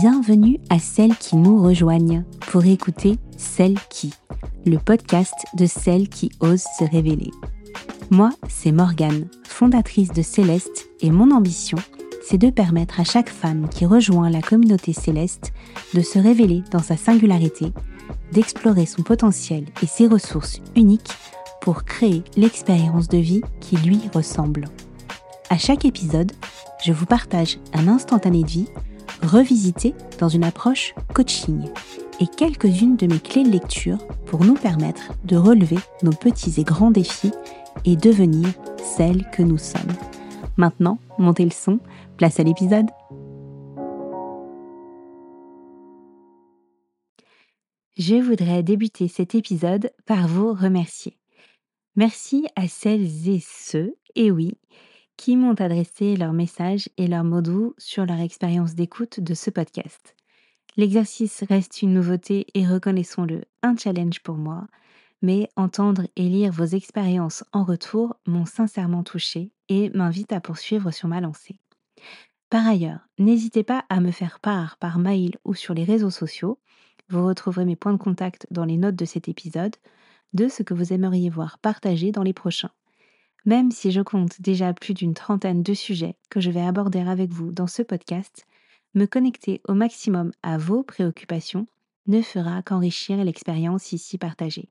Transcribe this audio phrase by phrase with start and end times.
[0.00, 4.14] Bienvenue à celles qui nous rejoignent pour écouter Celles qui,
[4.64, 7.32] le podcast de celles qui osent se révéler.
[8.08, 11.78] Moi, c'est Morgane, fondatrice de Céleste, et mon ambition,
[12.24, 15.52] c'est de permettre à chaque femme qui rejoint la communauté céleste
[15.94, 17.72] de se révéler dans sa singularité,
[18.30, 21.10] d'explorer son potentiel et ses ressources uniques
[21.60, 24.66] pour créer l'expérience de vie qui lui ressemble.
[25.50, 26.30] À chaque épisode,
[26.84, 28.68] je vous partage un instantané de vie
[29.22, 31.68] revisité dans une approche coaching
[32.20, 36.64] et quelques-unes de mes clés de lecture pour nous permettre de relever nos petits et
[36.64, 37.32] grands défis
[37.84, 38.48] et devenir
[38.78, 39.92] celles que nous sommes.
[40.56, 41.78] Maintenant, montez le son,
[42.16, 42.86] place à l'épisode.
[47.96, 51.18] Je voudrais débuter cet épisode par vous remercier.
[51.96, 54.56] Merci à celles et ceux, et oui,
[55.18, 59.50] qui m'ont adressé leurs messages et leurs mots doux sur leur expérience d'écoute de ce
[59.50, 60.14] podcast.
[60.76, 64.68] L'exercice reste une nouveauté et reconnaissons-le, un challenge pour moi,
[65.20, 70.92] mais entendre et lire vos expériences en retour m'ont sincèrement touché et m'invite à poursuivre
[70.92, 71.58] sur ma lancée.
[72.48, 76.60] Par ailleurs, n'hésitez pas à me faire part par mail ou sur les réseaux sociaux,
[77.08, 79.74] vous retrouverez mes points de contact dans les notes de cet épisode,
[80.32, 82.70] de ce que vous aimeriez voir partagé dans les prochains.
[83.48, 87.30] Même si je compte déjà plus d'une trentaine de sujets que je vais aborder avec
[87.30, 88.44] vous dans ce podcast,
[88.92, 91.66] me connecter au maximum à vos préoccupations
[92.08, 94.68] ne fera qu'enrichir l'expérience ici partagée.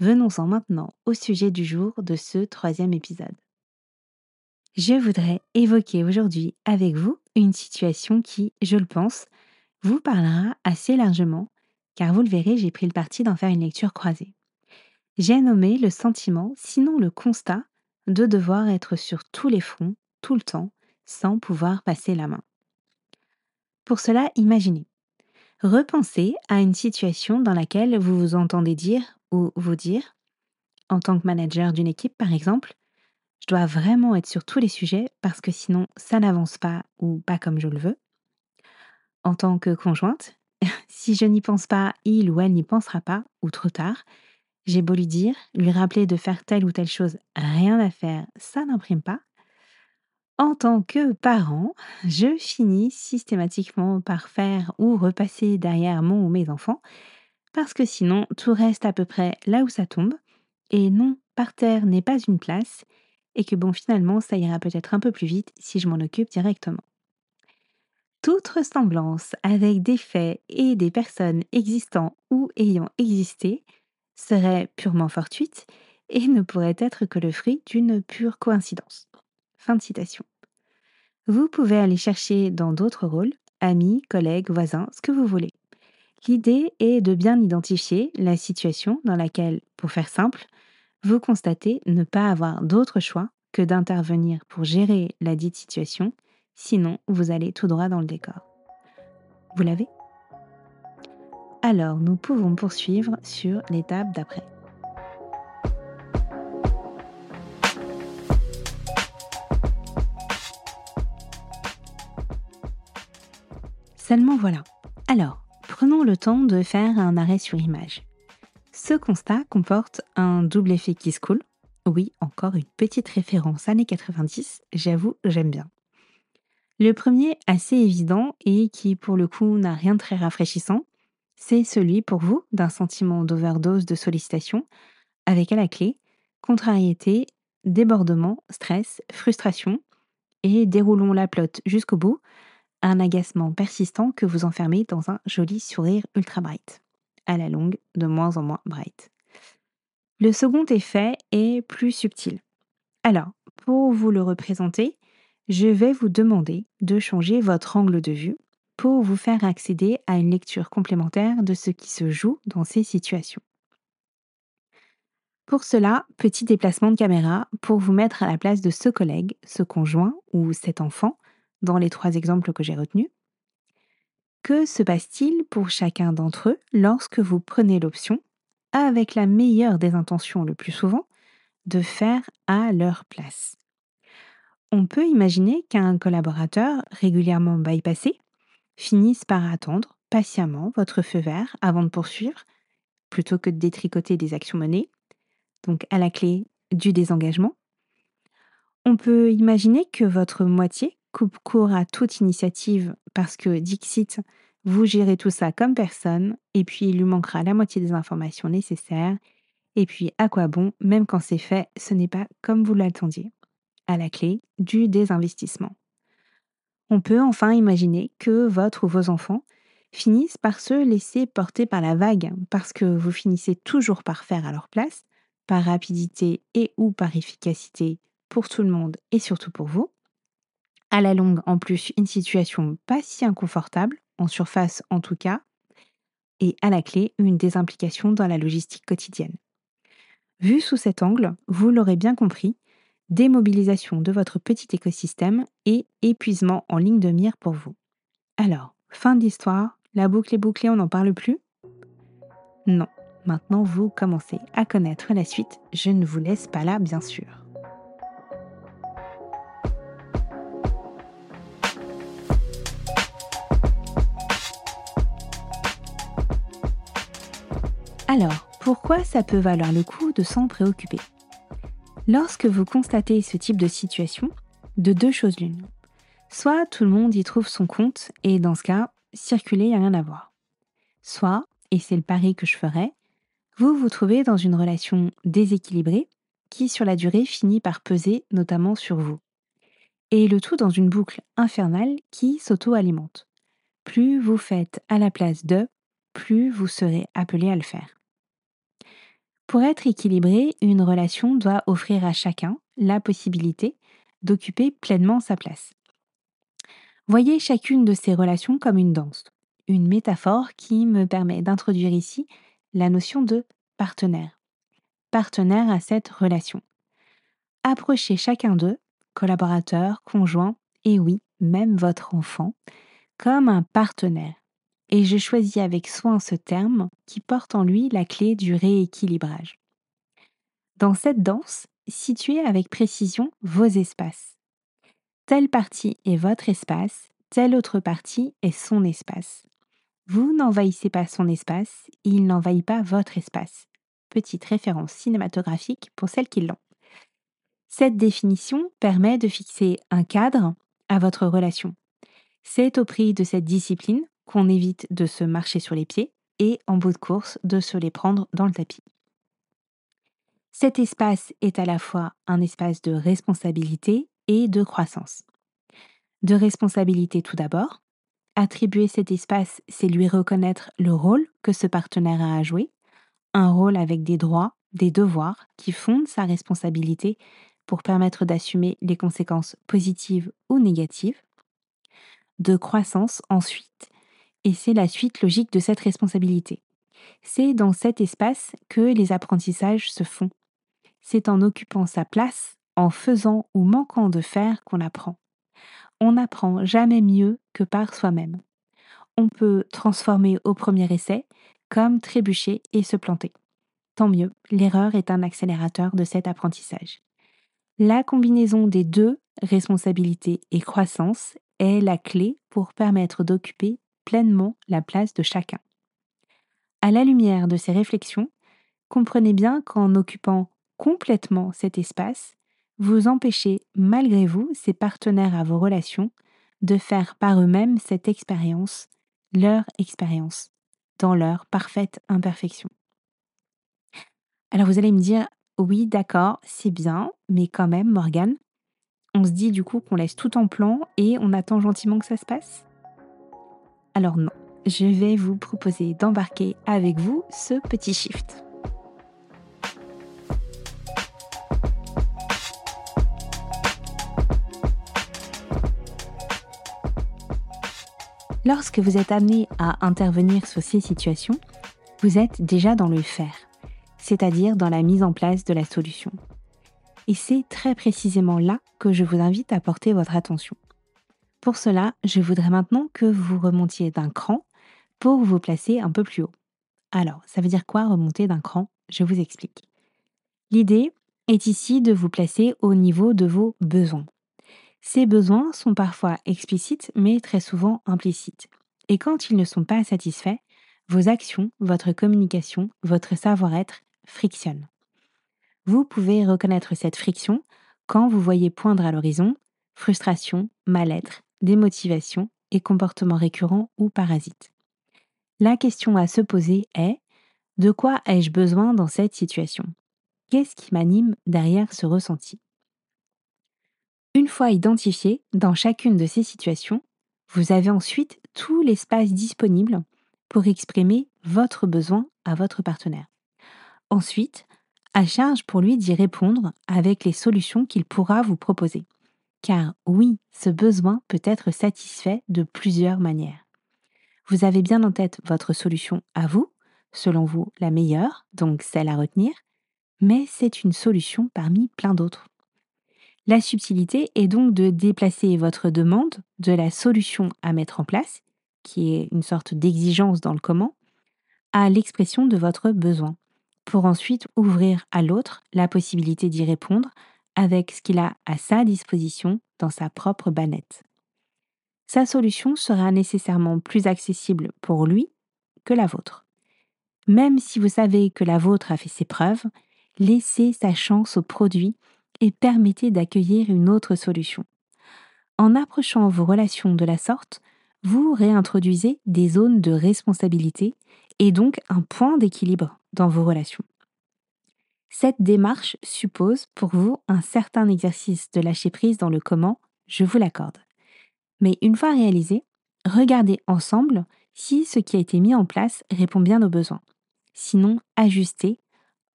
[0.00, 3.36] Venons-en maintenant au sujet du jour de ce troisième épisode.
[4.74, 9.26] Je voudrais évoquer aujourd'hui avec vous une situation qui, je le pense,
[9.82, 11.52] vous parlera assez largement,
[11.94, 14.34] car vous le verrez, j'ai pris le parti d'en faire une lecture croisée.
[15.18, 17.62] J'ai nommé le sentiment, sinon le constat,
[18.06, 20.72] de devoir être sur tous les fronts, tout le temps,
[21.04, 22.42] sans pouvoir passer la main.
[23.84, 24.86] Pour cela, imaginez.
[25.62, 30.16] Repensez à une situation dans laquelle vous vous entendez dire ou vous dire,
[30.88, 32.74] en tant que manager d'une équipe par exemple,
[33.40, 37.20] je dois vraiment être sur tous les sujets parce que sinon ça n'avance pas ou
[37.20, 37.98] pas comme je le veux.
[39.24, 40.36] En tant que conjointe,
[40.88, 44.04] si je n'y pense pas, il ou elle n'y pensera pas ou trop tard,
[44.66, 48.26] j'ai beau lui dire, lui rappeler de faire telle ou telle chose, rien à faire,
[48.36, 49.20] ça n'imprime pas.
[50.38, 51.74] En tant que parent,
[52.04, 56.80] je finis systématiquement par faire ou repasser derrière mon ou mes enfants,
[57.52, 60.14] parce que sinon tout reste à peu près là où ça tombe,
[60.70, 62.84] et non, par terre n'est pas une place,
[63.34, 66.30] et que bon finalement ça ira peut-être un peu plus vite si je m'en occupe
[66.30, 66.82] directement.
[68.22, 73.64] Toute ressemblance avec des faits et des personnes existant ou ayant existé
[74.14, 75.66] serait purement fortuite
[76.08, 79.08] et ne pourrait être que le fruit d'une pure coïncidence.
[81.26, 85.52] Vous pouvez aller chercher dans d'autres rôles, amis, collègues, voisins, ce que vous voulez.
[86.26, 90.46] L'idée est de bien identifier la situation dans laquelle, pour faire simple,
[91.02, 96.12] vous constatez ne pas avoir d'autre choix que d'intervenir pour gérer la dite situation,
[96.54, 98.46] sinon vous allez tout droit dans le décor.
[99.56, 99.86] Vous l'avez?
[101.62, 104.42] Alors nous pouvons poursuivre sur l'étape d'après.
[113.96, 114.62] Seulement voilà.
[115.08, 118.02] Alors, prenons le temps de faire un arrêt sur image.
[118.72, 121.42] Ce constat comporte un double effet qui se coule.
[121.86, 125.68] Oui, encore une petite référence années 90, j'avoue, j'aime bien.
[126.78, 130.84] Le premier, assez évident et qui pour le coup n'a rien de très rafraîchissant,
[131.44, 134.64] c'est celui pour vous d'un sentiment d'overdose de sollicitation,
[135.26, 135.98] avec à la clé
[136.40, 137.26] contrariété,
[137.64, 139.80] débordement, stress, frustration,
[140.44, 142.20] et déroulons la plotte jusqu'au bout,
[142.80, 146.80] un agacement persistant que vous enfermez dans un joli sourire ultra bright,
[147.26, 149.10] à la longue de moins en moins bright.
[150.20, 152.38] Le second effet est plus subtil.
[153.02, 154.96] Alors, pour vous le représenter,
[155.48, 158.36] je vais vous demander de changer votre angle de vue
[158.76, 162.82] pour vous faire accéder à une lecture complémentaire de ce qui se joue dans ces
[162.82, 163.42] situations.
[165.46, 169.36] Pour cela, petit déplacement de caméra pour vous mettre à la place de ce collègue,
[169.44, 171.18] ce conjoint ou cet enfant,
[171.60, 173.08] dans les trois exemples que j'ai retenus.
[174.42, 178.20] Que se passe-t-il pour chacun d'entre eux lorsque vous prenez l'option,
[178.72, 181.06] avec la meilleure des intentions le plus souvent,
[181.66, 183.56] de faire à leur place?
[184.72, 188.18] On peut imaginer qu'un collaborateur régulièrement bypassé
[188.82, 192.44] finissent par attendre patiemment votre feu vert avant de poursuivre,
[193.10, 194.90] plutôt que de détricoter des actions menées,
[195.66, 197.54] donc à la clé du désengagement.
[198.84, 204.20] On peut imaginer que votre moitié coupe court à toute initiative parce que Dixit,
[204.64, 208.48] Vous gérez tout ça comme personne, et puis il lui manquera la moitié des informations
[208.48, 209.16] nécessaires.
[209.74, 213.32] Et puis, à quoi bon, même quand c'est fait, ce n'est pas comme vous l'attendiez.
[213.88, 215.74] À la clé, du désinvestissement.
[216.90, 219.44] On peut enfin imaginer que votre ou vos enfants
[219.92, 224.46] finissent par se laisser porter par la vague, parce que vous finissez toujours par faire
[224.46, 225.04] à leur place,
[225.46, 227.98] par rapidité et ou par efficacité
[228.28, 229.90] pour tout le monde et surtout pour vous.
[230.90, 235.42] À la longue, en plus, une situation pas si inconfortable, en surface en tout cas,
[236.40, 239.36] et à la clé, une désimplication dans la logistique quotidienne.
[240.40, 242.56] Vu sous cet angle, vous l'aurez bien compris,
[243.12, 247.74] démobilisation de votre petit écosystème et épuisement en ligne de mire pour vous.
[248.38, 251.38] Alors, fin de l'histoire, la boucle est bouclée, on n'en parle plus?
[252.66, 252.86] Non,
[253.26, 257.26] maintenant vous commencez à connaître la suite, je ne vous laisse pas là bien sûr.
[268.08, 270.98] Alors, pourquoi ça peut valoir le coup de s'en préoccuper?
[272.08, 274.28] Lorsque vous constatez ce type de situation,
[274.76, 275.62] de deux choses l'une.
[276.28, 279.78] Soit tout le monde y trouve son compte et dans ce cas, circuler, il a
[279.78, 280.32] rien à voir.
[281.02, 282.92] Soit, et c'est le pari que je ferais,
[283.56, 286.08] vous vous trouvez dans une relation déséquilibrée
[286.50, 289.20] qui sur la durée finit par peser notamment sur vous.
[290.10, 293.28] Et le tout dans une boucle infernale qui s'auto-alimente.
[293.84, 295.68] Plus vous faites à la place de,
[296.14, 298.01] plus vous serez appelé à le faire.
[299.46, 303.76] Pour être équilibré, une relation doit offrir à chacun la possibilité
[304.22, 305.72] d'occuper pleinement sa place.
[307.08, 309.24] Voyez chacune de ces relations comme une danse,
[309.68, 312.26] une métaphore qui me permet d'introduire ici
[312.72, 313.44] la notion de
[313.76, 314.38] partenaire.
[315.10, 316.62] Partenaire à cette relation.
[317.64, 318.78] Approchez chacun d'eux,
[319.14, 322.54] collaborateur, conjoint, et oui, même votre enfant,
[323.18, 324.34] comme un partenaire
[324.88, 329.58] et je choisis avec soin ce terme qui porte en lui la clé du rééquilibrage.
[330.76, 334.36] Dans cette danse, situez avec précision vos espaces.
[335.26, 339.44] Telle partie est votre espace, telle autre partie est son espace.
[340.06, 343.68] Vous n'envahissez pas son espace, il n'envahit pas votre espace.
[344.10, 346.58] Petite référence cinématographique pour celles qui l'ont.
[347.68, 350.54] Cette définition permet de fixer un cadre
[350.88, 351.74] à votre relation.
[352.42, 356.58] C'est au prix de cette discipline qu'on évite de se marcher sur les pieds et,
[356.66, 358.82] en bout de course, de se les prendre dans le tapis.
[360.52, 365.22] Cet espace est à la fois un espace de responsabilité et de croissance.
[366.22, 367.82] De responsabilité tout d'abord.
[368.34, 372.70] Attribuer cet espace, c'est lui reconnaître le rôle que ce partenaire a à jouer,
[373.34, 377.18] un rôle avec des droits, des devoirs qui fondent sa responsabilité
[377.66, 381.20] pour permettre d'assumer les conséquences positives ou négatives.
[382.38, 383.90] De croissance ensuite,
[384.44, 386.62] et c'est la suite logique de cette responsabilité.
[387.22, 390.30] C'est dans cet espace que les apprentissages se font.
[391.00, 395.16] C'est en occupant sa place, en faisant ou manquant de faire qu'on apprend.
[396.00, 398.40] On n'apprend jamais mieux que par soi-même.
[399.16, 401.26] On peut transformer au premier essai,
[401.68, 403.32] comme trébucher et se planter.
[403.94, 407.02] Tant mieux, l'erreur est un accélérateur de cet apprentissage.
[407.78, 414.82] La combinaison des deux, responsabilité et croissance, est la clé pour permettre d'occuper pleinement la
[414.82, 415.58] place de chacun.
[416.80, 418.30] À la lumière de ces réflexions,
[418.88, 422.34] comprenez bien qu'en occupant complètement cet espace,
[422.78, 426.10] vous empêchez malgré vous, ces partenaires à vos relations,
[426.60, 428.88] de faire par eux-mêmes cette expérience,
[429.32, 430.50] leur expérience,
[430.98, 432.68] dans leur parfaite imperfection.
[434.50, 435.28] Alors vous allez me dire,
[435.58, 438.36] oui, d'accord, c'est bien, mais quand même, Morgane,
[439.14, 442.06] on se dit du coup qu'on laisse tout en plan et on attend gentiment que
[442.06, 442.64] ça se passe?
[443.94, 444.30] Alors non,
[444.66, 448.42] je vais vous proposer d'embarquer avec vous ce petit shift.
[458.44, 461.38] Lorsque vous êtes amené à intervenir sur ces situations,
[462.02, 463.34] vous êtes déjà dans le faire,
[463.98, 466.10] c'est-à-dire dans la mise en place de la solution.
[467.06, 470.56] Et c'est très précisément là que je vous invite à porter votre attention.
[471.42, 474.46] Pour cela, je voudrais maintenant que vous remontiez d'un cran
[475.00, 476.30] pour vous placer un peu plus haut.
[476.92, 478.70] Alors, ça veut dire quoi remonter d'un cran?
[478.88, 479.64] Je vous explique.
[480.52, 480.92] L'idée
[481.26, 484.06] est ici de vous placer au niveau de vos besoins.
[484.82, 488.46] Ces besoins sont parfois explicites, mais très souvent implicites.
[488.88, 490.38] Et quand ils ne sont pas satisfaits,
[490.88, 494.68] vos actions, votre communication, votre savoir-être frictionnent.
[495.66, 497.42] Vous pouvez reconnaître cette friction
[497.88, 499.34] quand vous voyez poindre à l'horizon
[499.74, 504.52] frustration, mal-être, démotivation, et comportements récurrents ou parasites.
[505.40, 506.98] La question à se poser est
[507.58, 509.64] de quoi ai-je besoin dans cette situation?
[510.30, 512.38] Qu'est-ce qui m'anime derrière ce ressenti?
[514.14, 516.82] Une fois identifié dans chacune de ces situations,
[517.30, 519.82] vous avez ensuite tout l'espace disponible
[520.28, 523.06] pour exprimer votre besoin à votre partenaire.
[523.90, 524.46] Ensuite,
[524.94, 528.84] à charge pour lui d'y répondre avec les solutions qu'il pourra vous proposer.
[529.42, 533.46] Car oui, ce besoin peut être satisfait de plusieurs manières.
[534.28, 536.52] Vous avez bien en tête votre solution à vous,
[536.92, 539.32] selon vous la meilleure, donc celle à retenir,
[540.00, 542.28] mais c'est une solution parmi plein d'autres.
[543.26, 548.22] La subtilité est donc de déplacer votre demande de la solution à mettre en place,
[548.62, 550.74] qui est une sorte d'exigence dans le comment,
[551.52, 553.16] à l'expression de votre besoin,
[553.64, 556.90] pour ensuite ouvrir à l'autre la possibilité d'y répondre
[557.36, 560.82] avec ce qu'il a à sa disposition dans sa propre banette.
[561.86, 565.08] Sa solution sera nécessairement plus accessible pour lui
[565.64, 566.24] que la vôtre.
[567.06, 569.44] Même si vous savez que la vôtre a fait ses preuves,
[569.98, 571.76] laissez sa chance au produit
[572.20, 574.44] et permettez d'accueillir une autre solution.
[575.38, 577.40] En approchant vos relations de la sorte,
[577.82, 580.74] vous réintroduisez des zones de responsabilité
[581.18, 583.64] et donc un point d'équilibre dans vos relations.
[584.94, 590.04] Cette démarche suppose pour vous un certain exercice de lâcher prise dans le comment, je
[590.04, 590.58] vous l'accorde.
[591.40, 592.44] Mais une fois réalisé,
[592.86, 596.82] regardez ensemble si ce qui a été mis en place répond bien aux besoins.
[597.32, 598.60] Sinon, ajustez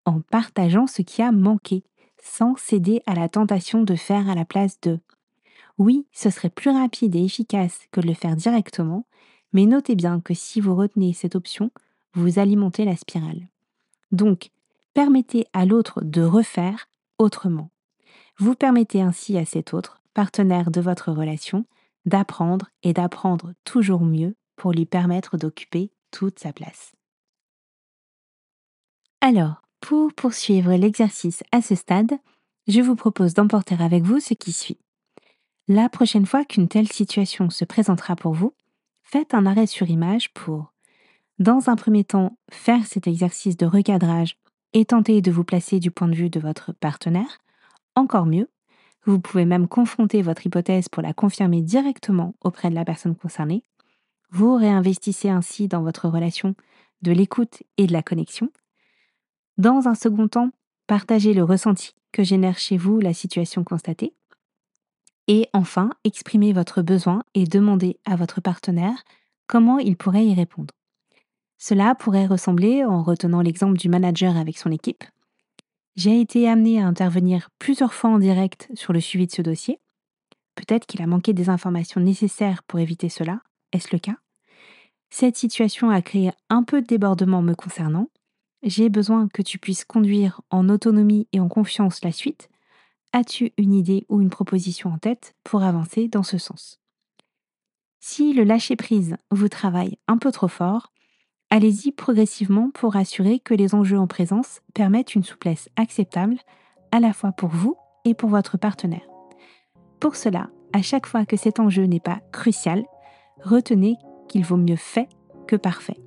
[0.04, 1.84] en partageant ce qui a manqué,
[2.24, 5.00] sans céder à la tentation de faire à la place de.
[5.78, 9.06] Oui, ce serait plus rapide et efficace que de le faire directement,
[9.54, 11.70] mais notez bien que si vous retenez cette option,
[12.14, 13.48] vous alimentez la spirale.
[14.12, 14.50] Donc,
[14.98, 16.90] permettez à l'autre de refaire
[17.20, 17.70] autrement.
[18.40, 21.68] Vous permettez ainsi à cet autre, partenaire de votre relation,
[22.08, 26.94] d'apprendre et d'apprendre toujours mieux pour lui permettre d'occuper toute sa place.
[29.22, 32.14] Alors, pour poursuivre l'exercice à ce stade,
[32.68, 34.80] je vous propose d'emporter avec vous ce qui suit.
[35.68, 38.56] La prochaine fois qu'une telle situation se présentera pour vous,
[39.04, 40.74] faites un arrêt sur image pour,
[41.38, 44.40] dans un premier temps, faire cet exercice de recadrage
[44.78, 47.40] et tenter de vous placer du point de vue de votre partenaire.
[47.96, 48.48] Encore mieux,
[49.06, 53.64] vous pouvez même confronter votre hypothèse pour la confirmer directement auprès de la personne concernée.
[54.30, 56.54] Vous réinvestissez ainsi dans votre relation
[57.02, 58.52] de l'écoute et de la connexion
[59.58, 60.52] dans un second temps,
[60.86, 64.14] partagez le ressenti que génère chez vous la situation constatée.
[65.28, 69.04] Et enfin, exprimez votre besoin et demandez à votre partenaire
[69.48, 70.77] comment il pourrait y répondre.
[71.58, 75.04] Cela pourrait ressembler, en retenant l'exemple du manager avec son équipe,
[75.96, 79.80] j'ai été amené à intervenir plusieurs fois en direct sur le suivi de ce dossier.
[80.56, 83.42] Peut-être qu'il a manqué des informations nécessaires pour éviter cela.
[83.72, 84.18] Est-ce le cas?
[85.10, 88.10] Cette situation a créé un peu de débordement me concernant
[88.64, 92.50] j'ai besoin que tu puisses conduire en autonomie et en confiance la suite.
[93.14, 96.80] As-tu une idée ou une proposition en tête pour avancer dans ce sens?
[98.00, 100.92] Si le lâcher-prise vous travaille un peu trop fort,
[101.50, 106.38] allez-y progressivement pour assurer que les enjeux en présence permettent une souplesse acceptable
[106.92, 107.76] à la fois pour vous
[108.06, 109.08] et pour votre partenaire.
[110.00, 112.86] Pour cela, à chaque fois que cet enjeu n'est pas crucial,
[113.44, 113.96] retenez
[114.28, 115.10] qu'il vaut mieux fait
[115.48, 115.98] que parfait.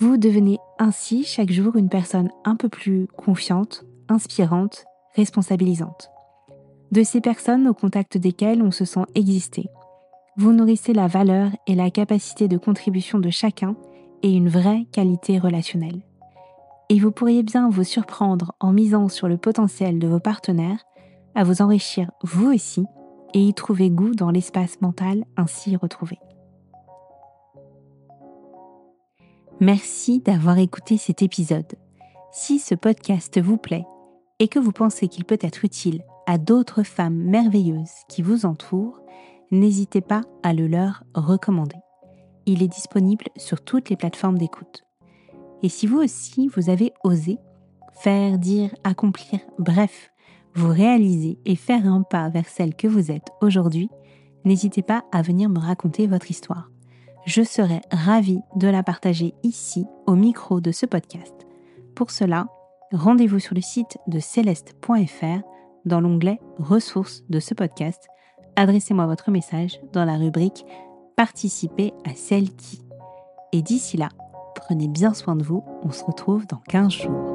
[0.00, 4.84] Vous devenez ainsi chaque jour une personne un peu plus confiante, inspirante,
[5.14, 6.10] responsabilisante.
[6.92, 9.68] De ces personnes au contact desquelles on se sent exister.
[10.36, 13.76] Vous nourrissez la valeur et la capacité de contribution de chacun
[14.24, 16.00] et une vraie qualité relationnelle.
[16.88, 20.82] Et vous pourriez bien vous surprendre en misant sur le potentiel de vos partenaires
[21.34, 22.84] à vous enrichir vous aussi
[23.34, 26.18] et y trouver goût dans l'espace mental ainsi retrouvé.
[29.60, 31.74] Merci d'avoir écouté cet épisode.
[32.32, 33.84] Si ce podcast vous plaît
[34.38, 39.00] et que vous pensez qu'il peut être utile à d'autres femmes merveilleuses qui vous entourent,
[39.50, 41.83] n'hésitez pas à le leur recommander.
[42.46, 44.84] Il est disponible sur toutes les plateformes d'écoute.
[45.62, 47.38] Et si vous aussi, vous avez osé
[48.00, 50.10] faire, dire, accomplir, bref,
[50.54, 53.88] vous réaliser et faire un pas vers celle que vous êtes aujourd'hui,
[54.44, 56.68] n'hésitez pas à venir me raconter votre histoire
[57.24, 61.34] je serai ravie de la partager ici au micro de ce podcast.
[61.94, 62.46] Pour cela,
[62.92, 65.42] rendez-vous sur le site de céleste.fr
[65.84, 68.08] dans l'onglet Ressources de ce podcast.
[68.56, 70.64] Adressez-moi votre message dans la rubrique
[71.16, 72.82] Participer à celle qui.
[73.52, 74.08] Et d'ici là,
[74.56, 77.33] prenez bien soin de vous, on se retrouve dans 15 jours.